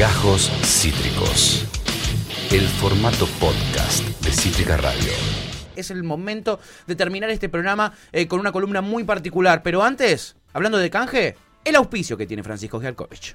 [0.00, 1.66] Gajos Cítricos.
[2.50, 5.12] El formato podcast de Cítrica Radio.
[5.76, 9.62] Es el momento de terminar este programa eh, con una columna muy particular.
[9.62, 11.36] Pero antes, hablando de canje,
[11.66, 13.34] el auspicio que tiene Francisco Gialkovich.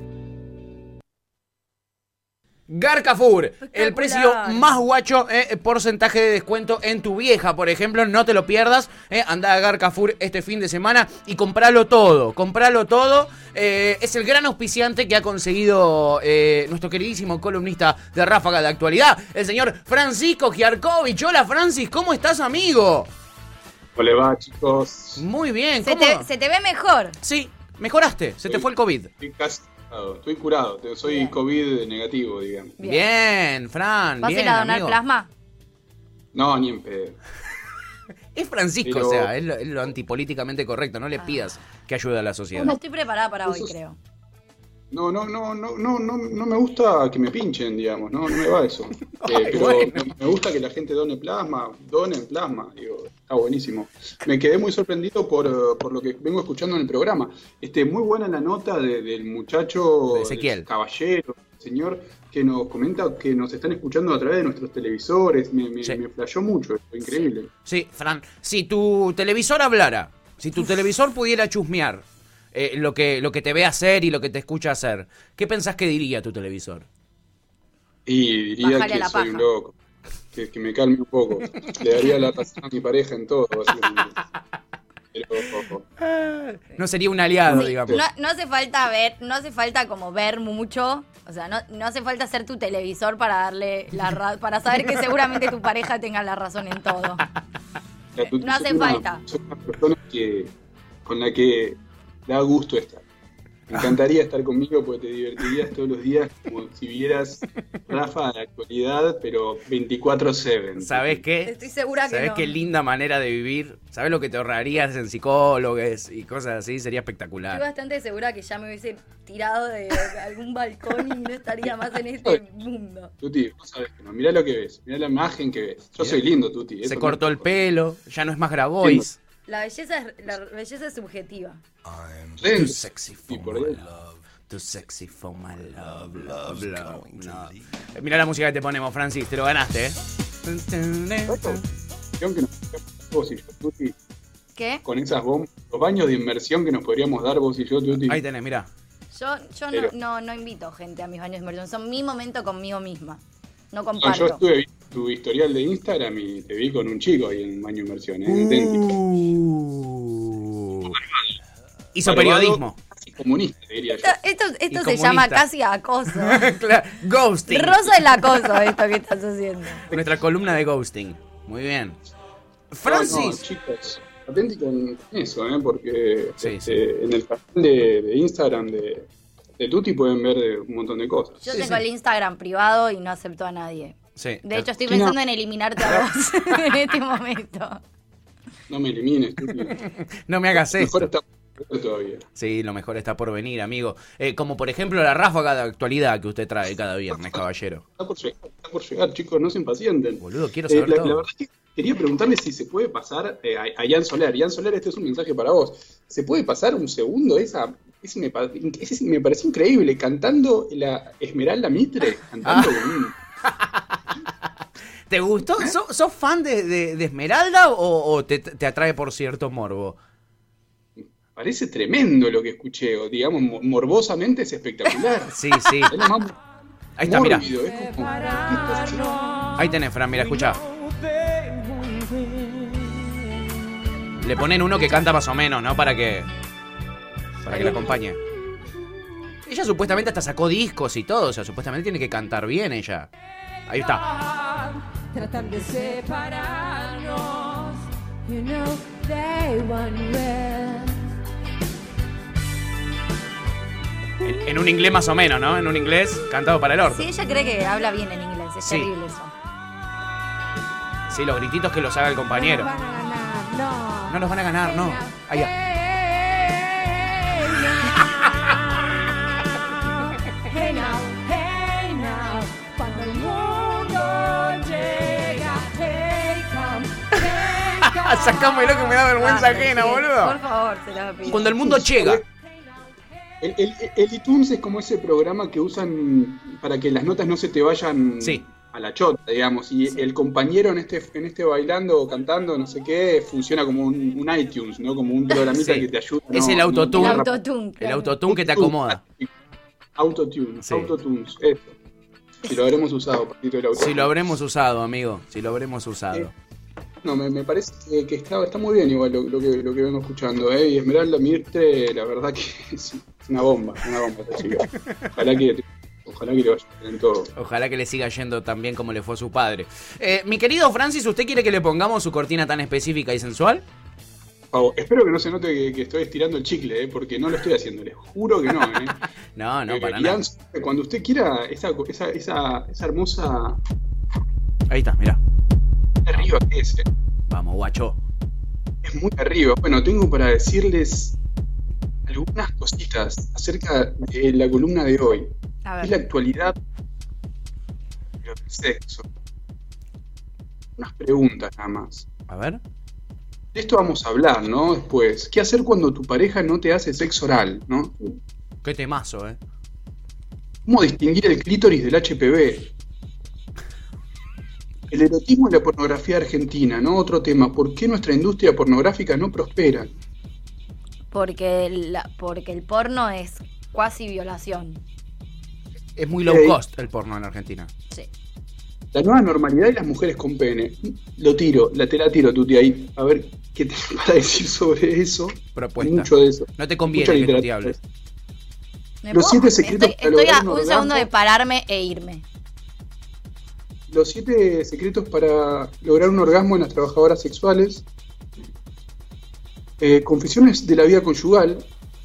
[2.73, 8.23] Garcafur, el precio más guacho, eh, porcentaje de descuento en tu vieja, por ejemplo, no
[8.23, 8.89] te lo pierdas.
[9.09, 13.27] Eh, anda a Garcafur este fin de semana y compralo todo, compralo todo.
[13.55, 18.69] Eh, es el gran auspiciante que ha conseguido eh, nuestro queridísimo columnista de Ráfaga de
[18.69, 21.21] Actualidad, el señor Francisco Giarkovich.
[21.23, 23.05] Hola Francis, ¿cómo estás, amigo?
[23.97, 25.17] Hola, va, chicos.
[25.17, 26.05] Muy bien, Se ¿cómo?
[26.05, 27.11] te, se te ve mejor.
[27.19, 27.49] Sí,
[27.79, 29.07] mejoraste, se te fue el COVID.
[29.37, 29.59] Casi
[29.91, 32.73] curado, estoy curado, soy COVID negativo, digamos.
[32.77, 32.91] Bien.
[32.91, 34.87] Bien, Fran, ¿Vas a ir a donar amigo.
[34.87, 35.29] plasma?
[36.33, 37.11] No, ni en pedo.
[38.33, 40.99] Es Francisco, Pero- o sea, es lo, es lo antipolíticamente correcto.
[41.01, 42.63] No le pidas que ayude a la sociedad.
[42.63, 43.97] No estoy preparada para hoy, creo.
[44.91, 48.35] No, no, no, no, no, no, no me gusta que me pinchen, digamos, no, no
[48.35, 48.85] me va eso.
[49.29, 49.91] Eh, Ay, pero bueno.
[50.19, 53.87] me gusta que la gente done plasma, donen plasma, digo, está buenísimo.
[54.27, 57.29] Me quedé muy sorprendido por, eh, por lo que vengo escuchando en el programa.
[57.61, 60.57] Este, muy buena la nota de- del muchacho, De Ezequiel.
[60.59, 65.53] del caballero, señor, que nos comenta que nos están escuchando a través de nuestros televisores.
[65.53, 65.95] Me, me, Sí.
[65.97, 67.45] me flashó mucho, esto, increíble.
[67.63, 72.03] Sí, Fran, si tu televisor hablara, si tu televisor pudiera chusmear
[72.53, 75.47] eh, lo, que, lo que te ve hacer y lo que te escucha hacer, ¿qué
[75.47, 76.83] pensás que diría tu televisor?
[78.05, 79.31] Y diría que la soy paja.
[79.31, 79.73] un loco.
[80.33, 81.39] Que, que me calme un poco.
[81.83, 83.47] Le daría la razón a mi pareja en todo.
[83.47, 84.21] básicamente.
[85.13, 87.97] Pero, No sería un aliado, Sí, digamos.
[87.97, 91.03] no, no hace falta ver, no hace falta como ver mucho.
[91.27, 94.85] O sea, no, no hace falta ser tu televisor para darle la ra- para saber
[94.85, 97.01] que seguramente tu pareja tenga la razón en todo.
[97.01, 99.21] la no hace una- falta.
[99.25, 100.45] Soy una persona que,
[101.03, 101.75] con la que
[102.27, 103.01] da gusto estar.
[103.71, 107.39] Me encantaría estar conmigo porque te divertirías todos los días como si vieras
[107.87, 110.81] Rafa de la actualidad, pero 24-7.
[110.81, 111.43] ¿Sabes qué?
[111.43, 112.35] Estoy segura que ¿Sabes no.
[112.35, 113.79] qué linda manera de vivir?
[113.89, 116.79] ¿Sabes lo que te ahorrarías en psicólogos y cosas así?
[116.79, 117.59] Sería Estoy espectacular.
[117.61, 119.87] bastante segura que ya me hubiese tirado de
[120.21, 123.09] algún balcón y no estaría más en este mundo.
[123.19, 124.11] Tuti, vos sabés que no.
[124.11, 125.89] Mirá lo que ves, mirá la imagen que ves.
[125.97, 126.09] Yo Mirá.
[126.09, 126.83] soy lindo, Tuti.
[126.83, 129.20] Se cortó el pelo, ya no es más Grabois.
[129.51, 131.53] La belleza es, la belleza es subjetiva.
[132.41, 134.15] Ren, Too sexy for my love.
[134.47, 136.15] Too sexy for my love.
[136.15, 136.63] Love.
[137.93, 139.27] Eh, Mirá la música que te ponemos, Francis.
[139.27, 139.91] Te lo ganaste, ¿eh?
[144.55, 144.79] ¿Qué?
[144.83, 148.07] con esas bombas, los baños de inmersión que nos podríamos dar vos y yo, Tuti.
[148.09, 148.65] Ahí tenés, mirá.
[149.19, 151.67] Yo, yo no, Pero- no, no invito gente a mis baños de inmersión.
[151.67, 153.19] Son mi momento conmigo misma.
[153.73, 154.17] No No, comparto.
[154.17, 157.61] yo estuve viendo tu historial de Instagram y te vi con un chico ahí en
[157.61, 158.65] baño de inmersión, ¿eh?
[159.63, 160.91] Uh.
[161.93, 162.75] Hizo Malvado, periodismo.
[162.89, 164.03] Casi comunista, diría yo.
[164.05, 165.07] Esto, esto, esto se comunista.
[165.07, 166.11] llama casi acoso.
[166.59, 167.59] Claro, Ghosting.
[167.61, 169.67] Rosa el acoso esto que estás haciendo.
[169.91, 171.15] Nuestra columna de ghosting.
[171.47, 171.89] Muy bien.
[171.89, 171.93] No,
[172.69, 173.41] no, Francis.
[173.41, 175.59] chicos, atenti con eso, ¿eh?
[175.61, 179.05] Porque Sí, este, en el canal de, de Instagram de,
[179.59, 181.35] de Tuti pueden ver de un montón de cosas.
[181.43, 181.81] Yo Sí, tengo sí.
[181.81, 183.95] el Instagram privado y no acepto a nadie.
[184.21, 184.37] Sí.
[184.43, 184.91] De hecho, estoy no.
[184.91, 186.11] pensando en eliminarte a vos
[186.67, 187.81] en este momento.
[188.69, 189.33] No me elimines,
[190.27, 191.23] no me hagas Mejor esto.
[191.59, 192.19] está todavía.
[192.33, 193.95] Sí, lo mejor está por venir, amigo.
[194.19, 197.83] Eh, como por ejemplo la ráfaga de actualidad que usted trae cada viernes, caballero.
[197.91, 200.19] Está por llegar, está por llegar, chicos, no se impacienten.
[200.19, 201.07] Boludo, quiero Eh, saber la, todo.
[201.07, 204.35] la verdad es que quería preguntarle si se puede pasar eh, a, a Ian Soler.
[204.35, 205.99] Ian Soler, este es un mensaje para vos.
[206.07, 207.73] ¿Se puede pasar un segundo esa?
[208.03, 208.31] Ese me,
[208.79, 212.69] ese me pareció increíble, cantando la Esmeralda Mitre, cantando
[213.43, 213.97] Ah.
[215.11, 215.55] ¿Te gustó?
[215.67, 219.97] ¿Sos, sos fan de, de- de Esmeralda o, o te, te atrae por cierto morbo?
[221.33, 225.21] parece tremendo lo que escuché, o digamos, mo- morbosamente es espectacular.
[225.33, 225.81] Sí, sí.
[225.81, 226.31] Es lo más
[226.95, 227.41] Ahí está, mira.
[229.57, 230.53] Ahí tenés, Fran, mira, escucha.
[234.25, 235.75] Le ponen uno que canta más o menos, ¿no?
[235.75, 236.23] Para que.
[237.43, 238.13] Para que le acompañe.
[239.49, 243.09] Ella supuestamente hasta sacó discos y todo, o sea, supuestamente tiene que cantar bien ella.
[243.67, 244.40] Ahí está.
[245.13, 247.15] Tratan de separarnos.
[248.29, 248.77] You know
[249.07, 249.97] they want.
[254.19, 255.57] En, en un inglés más o menos, ¿no?
[255.57, 256.97] En un inglés cantado para el orto.
[256.97, 258.49] Sí, ella cree que habla bien en inglés.
[258.57, 258.75] Es Sí.
[258.77, 259.21] terrible eso.
[261.09, 262.63] Sí, los grititos que los haga el compañero.
[262.63, 264.09] No van a ganar, no.
[264.13, 264.93] No nos van a ganar, no.
[265.29, 265.39] Ahí
[278.23, 280.25] Sacámelo que me da vergüenza ajena, sí, boludo.
[280.27, 281.31] Por favor, se la pido.
[281.31, 282.21] Cuando el mundo llega.
[283.41, 287.35] El, el, el iTunes es como ese programa que usan para que las notas no
[287.35, 288.45] se te vayan Sí.
[288.71, 289.71] a la chota, digamos.
[289.71, 293.83] Y el compañero en este, en este bailando o cantando, no sé qué, funciona como
[293.85, 294.93] un, un iTunes, ¿no?
[294.93, 295.79] Como un programita Sí.
[295.81, 296.21] que te ayuda.
[296.31, 296.53] Es ¿no?
[296.53, 297.09] el autotune.
[297.09, 297.71] El autotune.
[297.79, 299.03] El autotune que te acomoda.
[299.95, 300.73] Autotune, Sí.
[300.75, 301.61] autotunes, eso.
[302.43, 303.87] Si lo habremos usado, Patito, el autotune.
[303.87, 305.19] Si lo habremos usado, amigo.
[305.29, 306.31] Si lo habremos usado.
[307.03, 309.73] No, me, me parece que, que está, está muy bien igual lo, lo que, lo
[309.73, 310.69] que vengo escuchando, ¿eh?
[310.69, 312.41] Y Esmeralda Mirte, la verdad que
[312.75, 312.93] es
[313.27, 314.57] una bomba, una bomba esta chica.
[315.11, 315.63] Ojalá que,
[316.05, 317.23] ojalá que le vaya bien en todo.
[317.37, 319.65] Ojalá que le siga yendo tan bien como le fue a su padre.
[319.99, 323.63] Eh, mi querido Francis, ¿usted quiere que le pongamos su cortina tan específica y sensual?
[324.51, 326.87] Pavo, espero que no se note que, que estoy estirando el chicle, ¿eh?
[326.87, 328.61] porque no lo estoy haciendo, les juro que no.
[328.61, 328.85] ¿eh?
[329.35, 330.19] No, no, Eh, para nada.
[330.61, 333.55] Cuando usted quiera, esa, esa, esa, esa hermosa
[334.69, 335.17] Ahí está, mirá.
[336.37, 336.75] Arriba que es.
[337.29, 337.95] Vamos, guacho.
[338.83, 339.53] es muy arriba.
[339.61, 341.17] Bueno, tengo para decirles
[342.07, 345.27] algunas cositas acerca de la columna de hoy.
[345.63, 346.05] A Es la ver.
[346.05, 346.55] actualidad
[348.21, 349.01] pero del sexo.
[350.77, 352.07] Unas preguntas nada más.
[352.27, 352.59] A ver.
[353.53, 354.75] De esto vamos a hablar, ¿no?
[354.75, 357.93] Después, ¿qué hacer cuando tu pareja no te hace sexo oral, ¿no?
[358.63, 359.37] Qué temazo, eh.
[360.65, 362.70] ¿Cómo distinguir el clítoris del HPV?
[364.91, 366.97] El erotismo y la pornografía argentina, ¿no?
[366.97, 367.51] Otro tema.
[367.51, 369.87] ¿Por qué nuestra industria pornográfica no prospera?
[371.09, 373.35] Porque, la- porque el porno es
[373.71, 374.79] cuasi violación.
[375.95, 377.67] Es muy low cost el porno en Argentina.
[377.93, 378.03] Sí.
[378.93, 380.73] La nueva normalidad y las mujeres con pene.
[381.17, 382.89] Lo tiro, la te la tiro, Tuti, ahí.
[382.95, 385.27] A ver qué tenés para decir sobre eso.
[385.53, 385.93] Propuesta.
[385.93, 386.45] Mucho de eso.
[386.57, 387.79] No te Mucha conviene que tú te hables.
[389.03, 390.71] ¿Me Los siete secretos Estoy, para estoy a un un orgasmo.
[390.73, 392.21] segundo de pararme e irme.
[393.93, 397.83] Los siete secretos para lograr un orgasmo en las trabajadoras sexuales.
[399.79, 401.57] Eh, confesiones de la vida conyugal.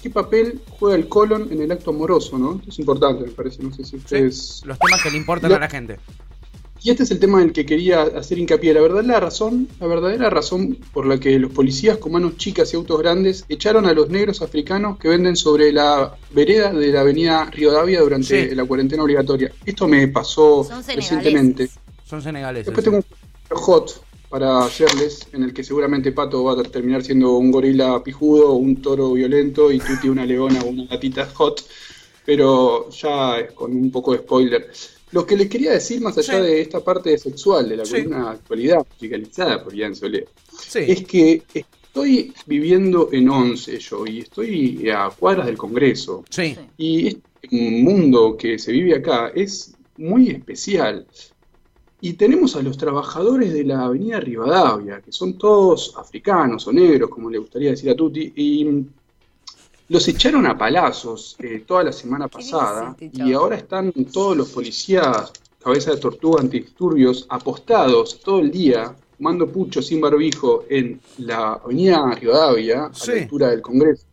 [0.02, 2.38] ¿Qué papel juega el colon en el acto amoroso?
[2.38, 2.56] ¿no?
[2.56, 3.62] Esto es importante, me parece.
[3.62, 4.62] No sé si Sí, ustedes.
[4.64, 5.98] Los temas que le importan a la gente.
[6.86, 8.72] Y este es el tema en el que quería hacer hincapié.
[8.72, 12.76] La verdadera razón, la verdadera razón por la que los policías con manos chicas y
[12.76, 17.50] autos grandes echaron a los negros africanos que venden sobre la vereda de la avenida
[17.50, 18.54] Rivadavia durante Sí.
[18.54, 19.50] la cuarentena obligatoria.
[19.64, 21.68] Esto me pasó Son recientemente.
[22.04, 22.66] Son senegaleses.
[22.66, 27.32] Después tengo un hot para hacerles, en el que seguramente Pato va a terminar siendo
[27.36, 31.64] un gorila pijudo, un toro violento y Tuti una leona o una gatita hot,
[32.24, 34.70] pero ya es con un poco de spoiler.
[35.12, 36.46] Lo que les quería decir, más allá Sí.
[36.46, 37.92] de esta parte sexual de la Sí.
[38.04, 40.26] columna actualidad musicalizada por Ian Solé,
[40.58, 40.80] Sí.
[40.86, 46.24] es que estoy viviendo en Once yo y estoy a cuadras del Congreso.
[46.76, 51.06] Y este mundo que se vive acá es muy especial.
[52.00, 57.08] Y tenemos a los trabajadores de la avenida Rivadavia, que son todos africanos o negros,
[57.08, 58.68] como le gustaría decir a Tuti, y
[59.88, 64.50] los echaron a palazos eh, toda la semana ¿Qué pasada, y ahora están todos los
[64.50, 71.54] policías, cabeza de tortuga antidisturbios, apostados todo el día, fumando pucho sin barbijo en la
[71.54, 73.10] avenida Rivadavia, Sí.
[73.10, 74.04] a la altura del Congreso.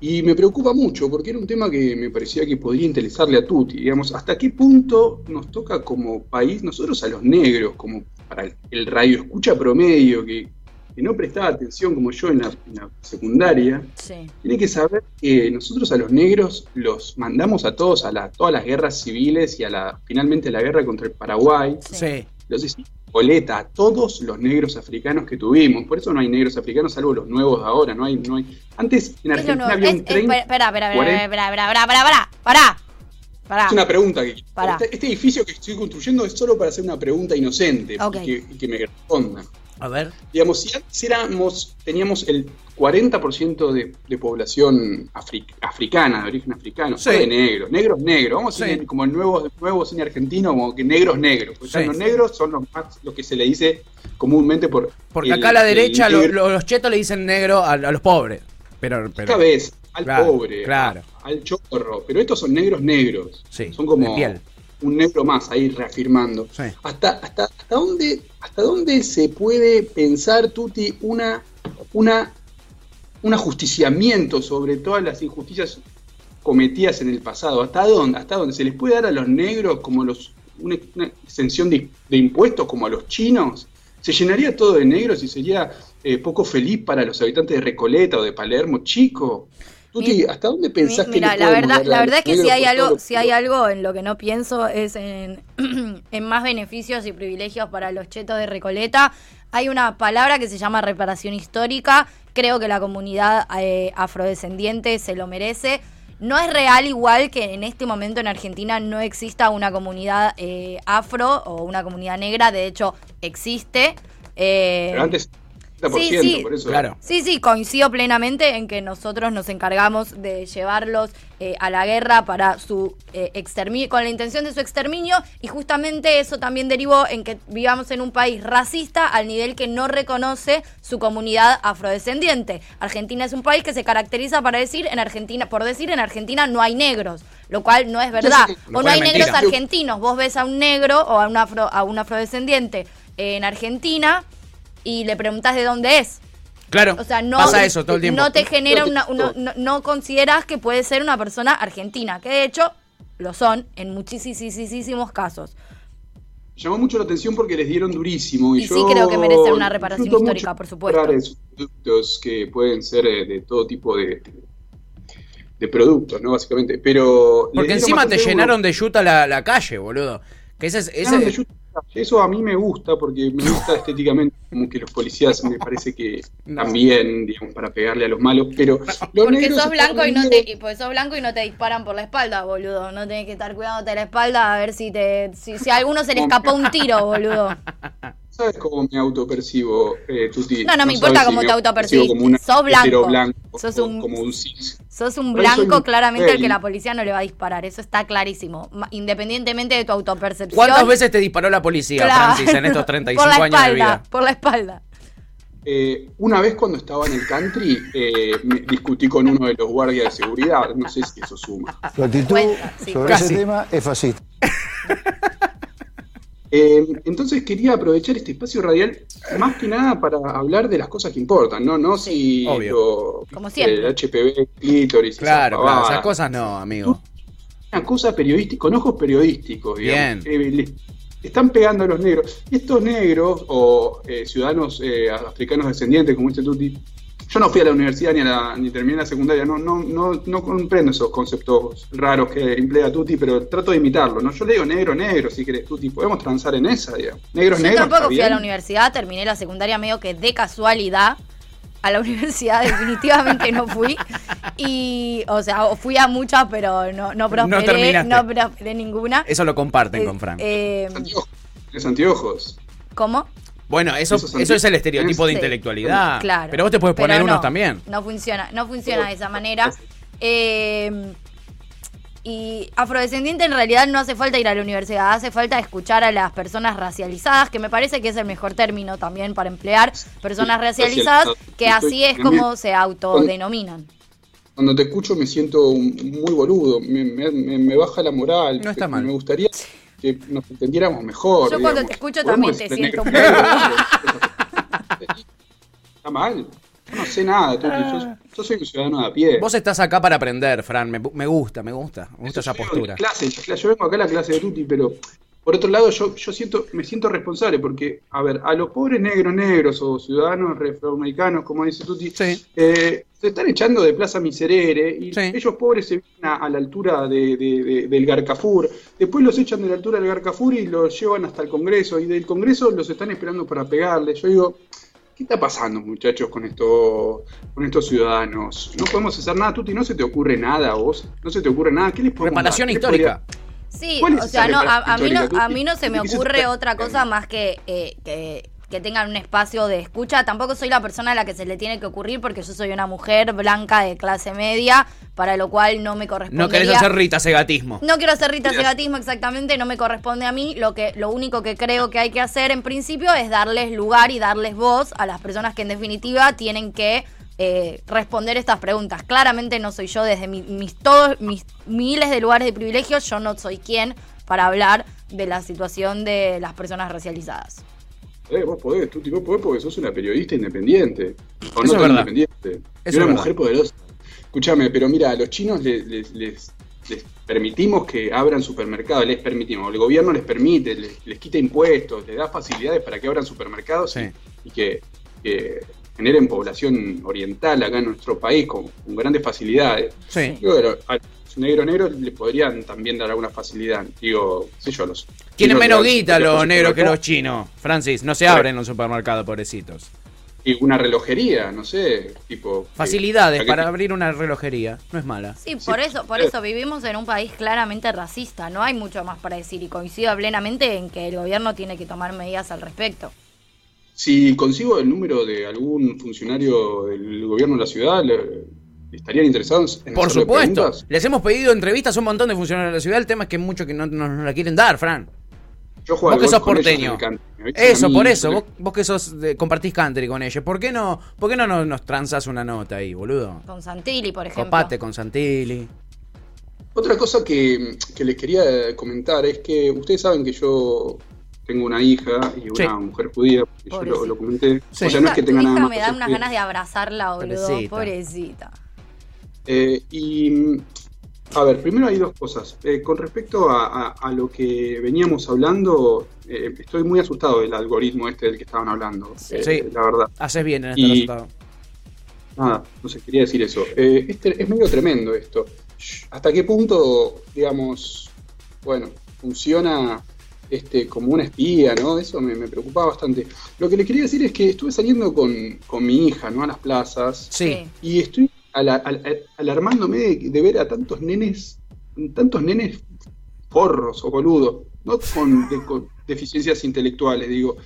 [0.00, 3.46] Y me preocupa mucho porque era un tema que me parecía que podría interesarle a
[3.46, 3.76] Tuti.
[3.78, 8.54] Digamos, ¿hasta qué punto nos toca como país, nosotros a los negros, como para el,
[8.72, 10.48] el radio escucha promedio, que,
[10.94, 14.14] que no prestaba atención como yo en la, en la secundaria, Sí.
[14.42, 18.52] tiene que saber que nosotros a los negros los mandamos a todos a la, todas
[18.52, 21.76] las guerras civiles y a la finalmente a la guerra contra el Paraguay.
[21.90, 22.26] Sí.
[22.48, 25.84] Los hicimos boleta a todos los negros africanos que tuvimos.
[25.84, 27.94] Por eso no hay negros africanos, salvo los nuevos de ahora.
[27.94, 28.58] No hay, no hay.
[28.76, 29.72] Antes en ¿Qué es lo Argentina nuevo?
[29.72, 30.38] había un es- 30.
[30.38, 31.24] Espera, espera, espera, 40.
[31.24, 32.78] espera, espera, espera, espera, espera, pará,
[33.48, 33.66] pará.
[33.66, 34.72] Es una pregunta que Pará.
[34.80, 38.44] este, este edificio que estoy construyendo es solo para hacer una pregunta inocente y, que,
[38.50, 39.44] y que me respondan.
[39.82, 40.12] A ver.
[40.32, 42.46] Digamos, si antes éramos, teníamos el
[42.78, 47.10] 40% de, de población afri- africana, de origen africano, Sí.
[47.10, 48.70] de negros, negros negros, vamos a Sí.
[48.70, 51.84] decir como el nuevo, nuevo cine argentino, como que negros negros, porque Sí.
[51.84, 53.82] los negros son los más, lo que se le dice
[54.18, 54.92] comúnmente por...
[55.12, 58.00] Porque el- acá a la derecha lo- los chetos le dicen negro a, a los
[58.00, 58.40] pobres.
[58.78, 61.02] Pero, pero Esta vez al Claro, pobre, claro.
[61.24, 64.40] al chorro, pero estos son negros negros, Sí, son como de piel.
[64.82, 66.46] Un negro más ahí reafirmando.
[66.52, 66.64] Sí.
[66.82, 71.42] Hasta, hasta, hasta dónde, hasta dónde se puede pensar, Tuti, una,
[71.92, 72.32] una,
[73.22, 75.78] un ajusticiamiento sobre todas las injusticias
[76.42, 77.62] cometidas en el pasado.
[77.62, 78.18] ¿Hasta dónde?
[78.18, 78.54] ¿Hasta dónde?
[78.54, 82.66] ¿Se les puede dar a los negros como los una, una exención de, de impuestos
[82.66, 83.68] como a los chinos?
[84.00, 85.70] ¿Se llenaría todo de negros y sería
[86.02, 88.78] eh, poco feliz para los habitantes de Recoleta o de Palermo?
[88.78, 89.48] Chico,
[89.92, 92.48] Tuti, ¿hasta dónde pensás Mi- que Mira, le la verdad, la verdad es que si
[92.50, 95.42] hay algo, si hay algo en lo que no pienso es en,
[96.10, 99.12] en más beneficios y privilegios para los chetos de Recoleta.
[99.50, 102.06] Hay una palabra que se llama reparación histórica.
[102.32, 105.82] Creo que la comunidad eh, afrodescendiente se lo merece.
[106.20, 110.78] No es real igual que en este momento en Argentina no exista una comunidad eh,
[110.86, 112.50] afro o una comunidad negra.
[112.50, 113.94] De hecho, existe.
[114.36, 115.41] Eh, Pero antes, 30%,
[115.90, 116.40] Sí, sí.
[116.42, 116.68] por eso.
[116.68, 116.96] Claro.
[117.00, 121.10] Sí, sí, coincido plenamente en que nosotros nos encargamos de llevarlos
[121.40, 125.48] eh, a la guerra para su eh, exterminio, con la intención de su exterminio, y
[125.48, 129.88] justamente eso también derivó en que vivamos en un país racista al nivel que no
[129.88, 132.62] reconoce su comunidad afrodescendiente.
[132.78, 136.46] Argentina es un país que se caracteriza para decir en Argentina, por decir en Argentina
[136.46, 138.46] no hay negros, lo cual no es verdad.
[138.46, 139.98] sí, o no hay negros argentinos.
[139.98, 142.86] Vos ves a un negro o a un afro, a un afrodescendiente
[143.16, 144.24] en Argentina
[144.84, 146.20] y le preguntás de dónde es.
[146.70, 148.20] Claro, O sea, no, pasa eso todo el tiempo.
[148.22, 152.30] no te genera una, una- no, no consideras que puede ser una persona argentina, que
[152.30, 152.72] de hecho
[153.18, 155.54] lo son en muchísimos casos.
[156.56, 158.54] Llamó mucho la atención porque les dieron durísimo.
[158.56, 161.02] Y, Y sí yo creo que merecen una reparación histórica, por supuesto.
[161.56, 164.22] productos que pueden ser eh, de todo tipo de,
[165.58, 166.32] de productos, ¿no?
[166.32, 166.78] Básicamente.
[166.78, 167.50] Pero.
[167.54, 170.20] Porque encima te llenaron de yuta la, la calle, boludo.
[170.58, 170.88] Que ese es.
[170.88, 171.54] ese- Llenaron de yuta.
[171.94, 175.94] Eso a mí me gusta porque me gusta estéticamente como que los policías me parece
[175.94, 176.62] que No.
[176.62, 180.50] también, digamos, para pegarle a los malos, pero los Porque sos blanco y no te
[180.50, 182.92] y porque sos blanco y no te disparan por la espalda, boludo.
[182.92, 186.04] No tenés que estar cuidándote la espalda a ver si te si, si a alguno
[186.04, 187.56] se le escapó un tiro, boludo.
[188.30, 190.64] ¿Sabes cómo me autopercibo, eh, Tuti?
[190.64, 192.42] No, no me sabes importa cómo me te autopercibo autopercibís.
[192.42, 193.06] Sos blanco.
[193.06, 194.78] blanco, Sos un- como un cis.
[194.92, 198.04] Sos un blanco claramente al que la policía no le va a disparar, eso está
[198.06, 198.68] clarísimo.
[198.90, 200.54] Independientemente de tu autopercepción.
[200.54, 202.34] ¿Cuántas veces te disparó la policía, Claro.
[202.34, 204.02] Francis, en estos 35 por la años espalda, de vida?
[204.10, 204.82] Por la espalda.
[205.64, 209.68] Eh, una vez cuando estaba en el country, eh, me discutí con uno de los
[209.68, 210.74] guardias de seguridad.
[210.74, 211.78] No sé si eso suma.
[211.96, 212.36] Tu actitud
[212.84, 212.92] sí.
[212.92, 213.24] sobre Casi.
[213.24, 214.22] ese tema es fascista.
[216.54, 218.98] Eh, entonces quería aprovechar este espacio radial
[219.38, 221.78] más que nada para hablar de las cosas que importan, ¿no?
[221.78, 222.72] No si obvio.
[222.74, 223.78] lo- Como siempre.
[223.78, 225.88] el HPV, clítoris, Claro, esas claro.
[225.90, 227.00] Esas cosas no, amigo.
[227.72, 230.24] Una cosa periodística, con ojos periodísticos, digamos.
[230.24, 230.40] Bien.
[230.42, 230.68] Eh, le
[231.26, 232.42] están pegando a los negros.
[232.50, 236.76] Estos negros o eh, ciudadanos eh, africanos descendientes, como dice Tuti,
[237.32, 239.82] yo no fui a la universidad ni, a la, ni terminé la secundaria, no, no,
[239.82, 244.30] no, no comprendo esos conceptos raros que emplea Tuti, pero trato de imitarlo, ¿no?
[244.32, 247.22] Yo le digo negro, negro, si querés, Tuti, podemos transar en esa, digamos.
[247.32, 247.80] Negros, Yo negros.
[247.88, 248.38] tampoco está fui a la bien.
[248.40, 251.16] universidad, terminé la secundaria medio que de casualidad.
[251.84, 253.96] A la universidad definitivamente no fui.
[254.56, 258.08] Y, o sea, o fui a muchas, pero no, no prosperé, terminaste.
[258.08, 259.24] no prosperé ninguna.
[259.26, 260.36] Eso lo comparten Eh, con Fran.
[260.40, 260.88] eh,
[261.70, 262.58] ¿Tienes anteojos?
[262.94, 263.26] ¿Cómo?
[263.72, 265.36] Bueno, eso, eso es el estereotipo de Sí.
[265.36, 266.20] intelectualidad.
[266.20, 266.50] Claro.
[266.50, 267.80] Pero vos te puedes poner no, unos también.
[267.86, 269.72] No funciona, no funciona de esa manera.
[270.20, 271.14] Eh,
[272.22, 276.12] y afrodescendiente en realidad no hace falta ir a la universidad, hace falta escuchar a
[276.12, 280.60] las personas racializadas, que me parece que es el mejor término también para emplear, personas
[280.60, 283.86] racializadas, que así es como se autodenominan.
[284.54, 288.60] Cuando te escucho me siento muy boludo, me, me- baja la moral.
[288.62, 289.02] No está mal.
[289.02, 289.48] Me gustaría
[290.02, 291.44] que nos entendiéramos mejor.
[291.50, 291.86] Yo cuando digamos.
[291.86, 293.04] te escucho también te siento.
[295.96, 296.46] Está mal.
[296.90, 297.68] Yo no sé nada, Tuti.
[297.68, 299.38] Yo, yo soy un ciudadano de a pie.
[299.40, 300.90] Vos estás acá para aprender, Fran.
[300.90, 302.08] Me, me gusta, me gusta.
[302.18, 302.96] Me gusta esa postura.
[302.96, 304.92] clase- yo vengo acá a la clase de Tuti, pero
[305.44, 309.00] por otro lado yo, yo siento, me siento responsable porque, a ver, a los pobres
[309.00, 312.44] negros negros o ciudadanos afroamericanos, como dice Tuti, Sí.
[312.54, 315.20] eh, se están echando de Plaza Miserere y Sí.
[315.34, 318.68] ellos pobres se vienen a, a la altura de, de- de- del Garcafur,
[318.98, 322.06] después los echan de la altura del Garcafur y los llevan hasta el Congreso y
[322.06, 324.14] del Congreso los están esperando para pegarle.
[324.14, 324.58] Yo digo,
[325.16, 328.72] ¿qué está pasando muchachos con, esto, con estos ciudadanos?
[328.78, 331.48] No podemos hacer nada, Tuti, no se te ocurre nada a vos, no se te
[331.48, 331.92] ocurre nada.
[331.92, 332.74] ¿Qué les podemos Reparación dar?
[332.80, 333.22] ¿Qué les histórica.
[333.78, 336.00] Sí, ¿Cuál es o sea, no, a, a mí no, a mí no se me
[336.00, 340.24] ocurre ¿Qué se otra cosa más que, eh, que que tengan un espacio de escucha.
[340.24, 342.72] Tampoco soy la persona a la que se le tiene que ocurrir porque yo soy
[342.72, 346.42] una mujer blanca de clase media, para lo cual no me corresponde.
[346.42, 347.80] No querés hacer Rita Segatismo.
[347.82, 350.54] No quiero hacer Rita Segatismo exactamente, no me corresponde a mí.
[350.56, 354.10] Lo que lo único que creo que hay que hacer en principio es darles lugar
[354.10, 357.04] y darles voz a las personas que en definitiva tienen que
[357.44, 359.02] eh, responder estas preguntas.
[359.02, 363.18] Claramente no soy yo desde mi- mis todos mis miles de lugares de privilegio, yo
[363.18, 363.94] no soy quien
[364.26, 367.62] para hablar de la situación de las personas racializadas.
[368.30, 371.16] Eh, vos podés, tú vos podés porque sos una periodista independiente.
[371.56, 372.60] O Eso no es independiente.
[372.84, 373.74] Eso y una es mujer poderosa.
[374.20, 376.52] Escúchame, pero mira, a los chinos les, les- les-
[376.88, 382.06] les permitimos que abran supermercados, les permitimos, el gobierno les permite, les, les quita impuestos,
[382.06, 384.00] les da facilidades para que abran supermercados Sí.
[384.44, 384.80] y, y que,
[385.22, 385.60] que
[385.96, 389.94] generen población oriental acá en nuestro país con, con grandes facilidades.
[390.08, 390.36] Sí.
[390.40, 393.84] Digo, pero a los negros negros les podrían también dar alguna facilidad.
[394.00, 395.06] Digo, sé yo, los
[395.36, 397.48] Tienen menos le guita los negros que los chinos.
[397.56, 399.90] Francis, no se abren los supermercados, pobrecitos.
[400.44, 402.66] Y una relojería, no sé, tipo...
[402.74, 404.76] Facilidades eh, para que- abrir una relojería.
[404.90, 405.36] No es mala.
[405.36, 409.18] Sí, por eso, por eso vivimos en un país claramente racista, no hay mucho más
[409.20, 413.12] para decir y coincido plenamente en que el gobierno tiene que tomar medidas al respecto.
[413.94, 418.44] Si consigo el número de algún funcionario del gobierno de la ciudad, le-
[418.90, 420.54] ¿estarían interesados en Por supuesto.
[420.54, 420.86] preguntas?
[420.88, 422.98] Les hemos pedido entrevistas a un montón de funcionarios de la ciudad.
[422.98, 425.08] El tema es que muchos que no no nos la quieren dar, Fran.
[425.84, 426.98] Yo juego Vos que sos ellos porteño.
[427.38, 428.30] me Eso, mí, por eso.
[428.32, 430.42] Vos, vos que sos de- compartís country con ellos.
[430.44, 433.42] ¿Por qué no, por qué no nos, nos transas una nota ahí, boludo?
[433.46, 434.44] Con Santilli, por ejemplo.
[434.44, 435.66] Copate con Santilli.
[436.74, 440.96] Otra cosa que, que les quería comentar es que ustedes saben que yo
[441.52, 442.84] tengo una hija y una Sí.
[442.84, 444.62] mujer judía, porque yo lo, comenté.
[444.70, 444.86] Sí.
[444.86, 446.10] O sea, no es que Tu tenga hija nada más me que da ser unas
[446.10, 447.46] ganas de abrazarla, boludo.
[447.46, 447.70] Pobrecita.
[447.70, 448.50] Pobrecita.
[449.46, 450.60] Eh, y
[451.34, 452.56] a ver, primero hay dos cosas.
[452.62, 457.52] Eh, con respecto a, a- a lo que veníamos hablando, eh, estoy muy asustado del
[457.54, 459.14] algoritmo este del que estaban hablando.
[459.16, 459.36] Sí.
[459.36, 459.62] eh, Sí.
[459.72, 460.06] La verdad.
[460.18, 461.42] Haces bien en Y- estar asustado.
[462.36, 463.62] Nada, no sé, quería decir eso.
[463.76, 465.44] Eh, este- es medio tremendo esto.
[466.10, 468.10] ¿Hasta qué punto, digamos,
[468.64, 468.88] bueno,
[469.20, 470.02] funciona
[470.52, 471.98] este como una espía, ¿no?
[471.98, 473.26] Eso me, me preocupaba bastante.
[473.58, 475.34] Lo que le quería decir es que estuve saliendo con,
[475.66, 476.42] con mi hija, ¿no?
[476.42, 477.28] A las plazas.
[477.30, 477.66] Sí.
[477.80, 481.58] Y estoy ala- al- al- alarmándome de, de ver a tantos nenes,
[482.14, 482.80] tantos nenes
[483.50, 487.56] forros o boludos, no con, de- con deficiencias intelectuales, digo,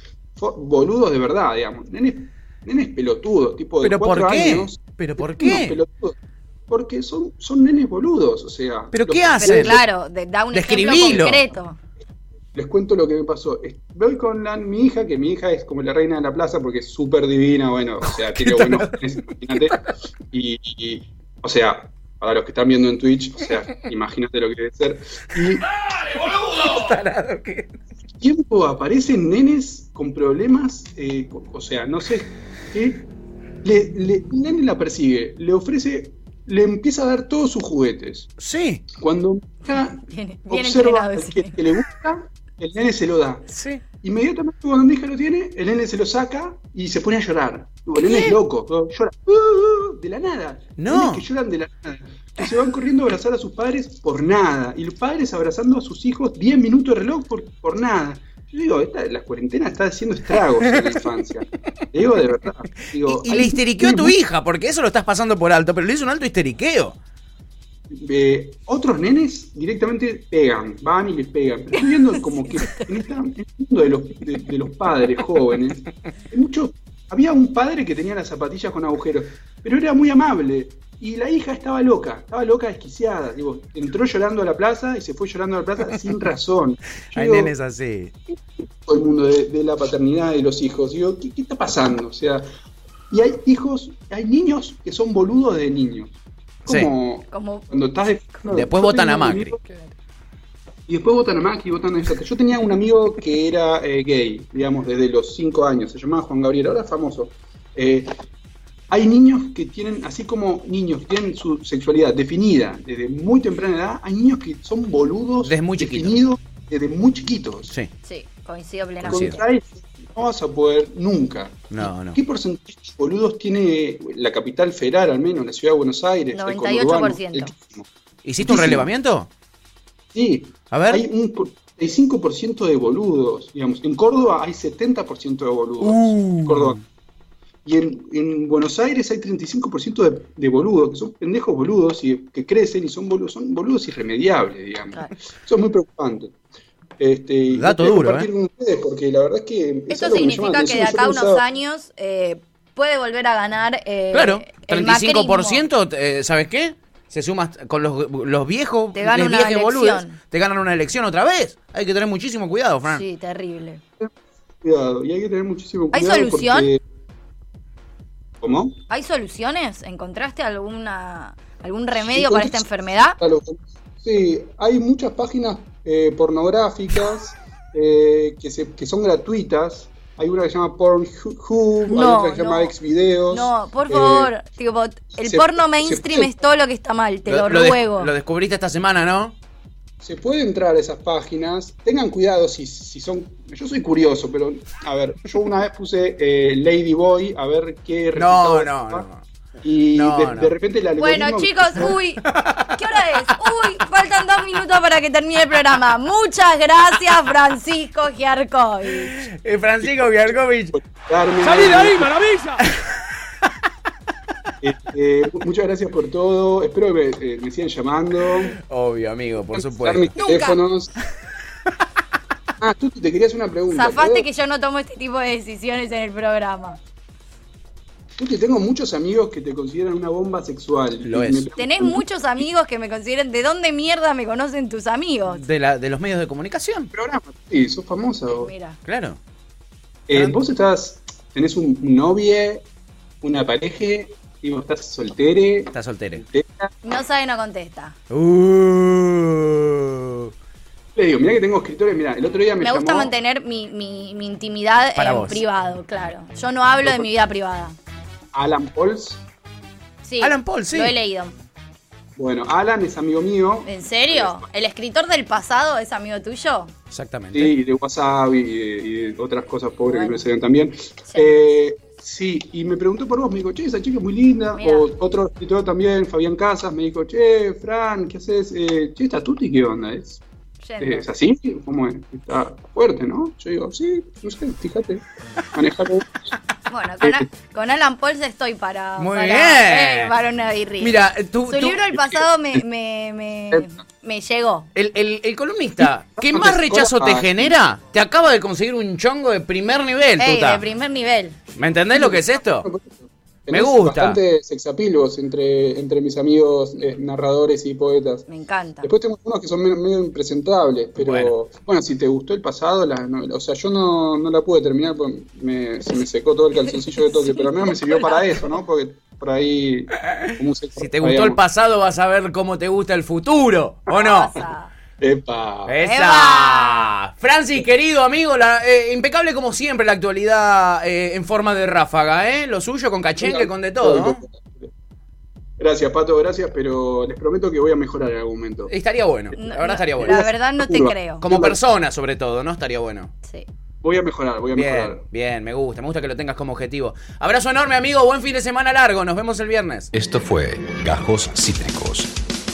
[0.57, 2.15] boludos de verdad, digamos, nenes,
[2.65, 4.53] nenes pelotudos, tipo de ¿Pero por cuatro qué?
[4.53, 4.81] años.
[4.97, 5.67] ¿Pero por qué?
[5.69, 6.17] pelotudos.
[6.69, 8.89] Porque son, son nenes boludos, o sea.
[8.91, 9.63] ¿Pero qué Pero hacen?
[9.65, 11.25] claro, de- da un ejemplo Describilo.
[11.25, 11.79] concreto.
[12.57, 13.61] Les cuento lo que me pasó.
[13.95, 16.61] Voy con la- mi hija, que mi hija es como la reina de la plaza
[16.61, 19.69] porque es súper divina, bueno, o sea, tiene buenos genes, imagínate.
[20.33, 21.03] Y, y,
[21.43, 24.73] o sea, para los que están viendo en Twitch, o sea, imagínate lo que debe
[24.73, 24.99] ser.
[25.37, 25.59] Y
[27.45, 27.69] que-
[28.19, 32.23] tiempo aparecen nenes con problemas, eh, o sea, no sé,
[32.73, 33.05] que
[33.65, 36.13] le, le- un nene la persigue, le ofrece,
[36.47, 38.29] le empieza a dar todos sus juguetes.
[38.39, 41.31] Sí, Cuando mi hija Bien, bien observa ese.
[41.33, 43.41] que, que le gusta, el nene se lo da.
[43.47, 43.81] sí.
[44.03, 47.21] Inmediatamente cuando mi hija lo tiene, el nene se lo saca y se pone a
[47.21, 47.67] llorar.
[47.97, 48.65] El nene es loco,
[48.97, 50.61] llora "Uh, uh", de la nada.
[50.77, 51.11] No.
[51.11, 51.99] Nenes que lloran de la nada.
[52.37, 54.75] Que se van corriendo a abrazar a sus padres por nada.
[54.77, 58.17] Y los padres abrazando a sus hijos 10 minutos de reloj por, por nada.
[58.53, 61.41] Yo digo, esta, la cuarentena está haciendo estragos en la infancia.
[61.91, 62.55] Te digo de verdad.
[62.93, 65.75] Digo, Y, y le histeriqueó a tu hija, porque eso lo estás pasando por alto,
[65.75, 66.95] pero le hizo un alto histeriqueo.
[68.09, 71.61] Eh, otros nenes directamente pegan, van y les pegan.
[71.65, 72.57] Pero estoy viendo como que
[72.89, 75.83] en, esta- en el mundo de los, de, de los padres jóvenes,
[76.33, 76.73] hay mucho,
[77.11, 79.25] había un padre que tenía las zapatillas con agujeros,
[79.63, 80.69] pero era muy amable.
[80.99, 83.35] Y la hija estaba loca, estaba loca, desquiciada.
[83.35, 86.75] Digo, entró llorando a la plaza y se fue llorando a la plaza sin razón.
[87.15, 88.11] Yo Hay digo, nenes así.
[88.87, 90.93] todo el mundo de, de la paternidad y los hijos.
[90.95, 92.09] Digo, ¿qué, qué está pasando?
[92.09, 92.43] O sea,
[93.13, 96.09] y hay hijos, hay niños que son boludos de niños.
[96.65, 96.81] Sí.
[96.81, 98.21] Como Como cuando estás de-
[98.57, 99.51] Después votan a Macri.
[100.89, 102.03] Y después votan a Macri, votan a.
[102.03, 106.23] Yo tenía un amigo que era eh, gay, digamos, desde los 5 años, se llamaba
[106.23, 107.29] Juan Gabriel, ahora es famoso.
[107.75, 108.07] Eh,
[108.89, 113.77] hay niños que tienen, así como niños que tienen su sexualidad definida desde muy temprana
[113.77, 116.05] edad, hay niños que son boludos Desde muy chiquitos.
[116.05, 117.67] definidos desde muy chiquitos.
[117.67, 117.89] Sí.
[118.05, 119.37] Sí, coincido plenamente.
[120.17, 121.51] No vas a poder nunca.
[121.71, 122.15] No, no.
[122.15, 126.35] ¿Qué porcentaje de boludos tiene la capital federal, al menos, la ciudad de Buenos Aires?
[126.35, 126.57] el 98%.
[126.57, 127.07] conurbano?
[127.07, 127.85] Altísimo.
[128.25, 129.29] ¿Hiciste un relevamiento?
[130.13, 130.95] Sí, A ver.
[130.95, 131.49] hay un por-
[131.79, 133.85] 35% de boludos, digamos.
[133.85, 135.83] En Córdoba hay 70% de boludos.
[135.85, 136.45] Uh.
[136.47, 136.79] Córdoba.
[137.67, 142.17] Y en, en Buenos Aires hay 35% de, de boludos, que son pendejos boludos y
[142.33, 144.95] que crecen y son boludos, son boludos irremediables, digamos.
[144.95, 145.15] Claro.
[145.45, 146.31] Eso es muy preocupante.
[146.99, 148.27] Este, Dato duro, ¿eh?
[148.31, 150.65] con ustedes porque la verdad es que es Esto algo que me llama la significa
[150.65, 152.41] que de acá a unos pensaba- años eh,
[152.75, 156.75] puede volver a ganar eh, Claro, el 35%, eh, ¿sabes qué?
[157.09, 160.21] Se suma con los, los viejos, Te gana les una boludes, elección.
[160.29, 161.59] te ganan una elección otra vez.
[161.73, 162.99] Hay que tener muchísimo cuidado, Fran.
[162.99, 163.81] Sí, terrible.
[164.61, 166.19] Cuidado, y hay que tener muchísimo ¿Hay cuidado.
[166.31, 166.57] solución?
[166.57, 166.83] porque-
[168.41, 168.73] ¿Cómo?
[168.89, 169.83] ¿Hay soluciones?
[169.83, 173.17] ¿Encontraste alguna algún remedio Sí, para esta enfermedad?
[173.19, 173.41] Claro,
[174.03, 175.57] Sí, hay muchas páginas
[175.87, 177.35] eh, pornográficas
[177.75, 179.89] eh, que, se- que son gratuitas.
[180.19, 182.71] Hay una que se llama Pornhub, hay No, otra que se llama no.
[182.71, 183.37] Xvideos.
[183.37, 184.43] No, por eh, favor.
[184.57, 184.83] Tipo,
[185.19, 188.03] el se- porno mainstream puede- es todo lo que está mal, te lo, des- ruego.
[188.05, 189.35] lo descubriste esta semana, ¿no?
[189.99, 191.75] se puede entrar a esas páginas.
[191.83, 193.27] Tengan cuidado si, si son.
[193.49, 194.53] Yo soy curioso, pero
[194.85, 199.21] a ver, yo una vez puse eh, Lady Boy a ver qué No, no, no.
[199.65, 200.35] Y No, de, no.
[200.43, 203.27] de repente el Bueno, chicos, uy, ¿qué hora es?
[203.69, 203.77] Uy,
[204.09, 205.99] faltan dos minutos para que termine el programa.
[205.99, 209.41] Muchas gracias, Francisco Giarcovic.
[209.45, 210.71] Eh, Francisco Giarkovich.
[211.09, 212.57] ¡Salí de ahí, maravilla!
[214.63, 216.63] Este, muchas gracias por todo.
[216.65, 218.19] Espero que me, eh, me sigan llamando.
[218.69, 219.99] Obvio, amigo, por Dar supuesto.
[220.01, 220.27] mis Nunca.
[220.27, 220.91] teléfonos.
[222.61, 223.85] Ah, tú te querías una pregunta.
[223.85, 224.25] Zafaste ¿puedo?
[224.25, 226.79] que yo no tomo este tipo de decisiones en el programa.
[228.17, 230.99] Tú que tengo muchos amigos que te consideran una bomba sexual.
[231.05, 231.33] Lo es.
[231.45, 233.31] me Tenés muchos amigos que me consideren.
[233.31, 235.47] ¿De dónde mierda me conocen tus amigos?
[235.47, 236.89] De, la, de los medios de comunicación.
[236.89, 237.21] programa.
[237.51, 238.25] Sí, sos famosa.
[238.27, 238.49] vos.
[238.49, 238.75] Mira.
[238.85, 239.17] Claro.
[240.09, 241.01] Eh, vos estás,
[241.35, 242.63] tenés un, un novie,
[243.21, 244.07] una pareja,
[244.41, 245.59] y vos estás soltere.
[245.59, 246.17] Está soltero.
[246.17, 246.71] soltera.
[246.85, 247.95] No sabe, no contesta.
[248.97, 250.31] Uh.
[250.95, 253.43] Le digo, mirá que tengo escritores, mirá, el otro día me, Me gusta llamó mantener
[253.45, 255.29] mi, mi- mi intimidad Para en vos.
[255.29, 256.21] privado, claro.
[256.41, 257.71] Yo no hablo de mi vida privada.
[258.37, 259.17] Alan Pauls.
[260.03, 260.21] Sí.
[260.23, 260.79] Alan Paul, sí.
[260.79, 261.25] Lo he leído.
[262.17, 263.63] Bueno, Alan es amigo mío.
[263.67, 264.41] ¿En serio?
[264.53, 266.67] ¿El escritor del pasado es amigo tuyo?
[266.87, 267.39] Exactamente.
[267.39, 270.07] Sí, y de WhatsApp y de, y de otras cosas pobres Bueno.
[270.07, 270.73] que me salen también.
[271.15, 274.55] Eh, sí, y me preguntó por vos, me dijo, che, esa chica es muy linda.
[274.55, 274.79] Mira.
[274.79, 278.53] O otro escritor también, Fabián Casas, me dijo, che, Fran, ¿qué haces?
[278.57, 279.93] Eh, che, ¿está Tuti qué onda?
[279.93, 280.21] ¿Es,
[280.67, 280.97] Yendo.
[280.97, 281.39] ¿Es así?
[281.65, 281.97] ¿Cómo es?
[282.13, 283.31] Está fuerte, ¿no?
[283.39, 285.01] Yo digo, sí, no sé, fíjate,
[285.55, 285.99] manejalo.
[286.71, 289.37] Bueno, con, A- con Alan Pauls estoy para, Muy para, bien.
[289.39, 290.83] eh, para una birria.
[290.83, 293.51] Mira, tú, Su tú- libro del pasado me, me, me,
[294.03, 294.67] me llegó.
[294.75, 299.31] el, el- el columnista que más rechazo te genera, te acaba de conseguir un chongo
[299.31, 300.53] de primer nivel, Ey, tuta.
[300.53, 301.33] de primer nivel.
[301.57, 302.63] ¿Me entendés lo que es esto?
[303.53, 303.85] Me gusta.
[303.85, 308.27] bastante sexapilgos entre, entre mis amigos eh, narradores y poetas.
[308.29, 308.83] Me encanta.
[308.83, 311.49] Después tengo unos que son medio, medio impresentables, pero Bueno.
[311.65, 311.83] bueno.
[311.83, 314.97] si te gustó el pasado, la, no- o sea, yo no, no la pude terminar
[314.97, 318.01] porque me, se me secó todo el calzoncillo de toque, pero al menos me sirvió
[318.01, 318.65] para eso, ¿no?
[318.67, 319.87] Porque por ahí...
[320.39, 323.03] como un sexo- Si te gustó el pasado, vas a ver cómo te gusta el
[323.05, 324.33] futuro, ¿o no?
[325.01, 325.67] Epa.
[325.75, 327.15] ¡Esa!
[327.19, 332.31] Francis, querido amigo, la- eh, impecable como siempre la actualidad eh, en forma de ráfaga,
[332.31, 332.47] ¿eh?
[332.47, 334.19] Lo suyo con cachengue, con de todo, ¿no?
[335.59, 338.67] Gracias, Pato, gracias, pero les prometo que voy a mejorar en algún momento.
[338.71, 340.15] Estaría bueno, No, la verdad no, estaría bueno.
[340.17, 341.19] La verdad no te creo.
[341.21, 342.53] Como persona, sobre todo, ¿no?
[342.53, 343.11] Estaría bueno.
[343.31, 343.47] Sí.
[343.81, 344.99] Voy a mejorar, voy a Bien, mejorar.
[345.11, 346.93] bien, me gusta, me gusta que lo tengas como objetivo.
[347.21, 349.89] Abrazo enorme, amigo, buen fin de semana largo, nos vemos el viernes.
[349.93, 352.07] Esto fue Gajos Cítricos.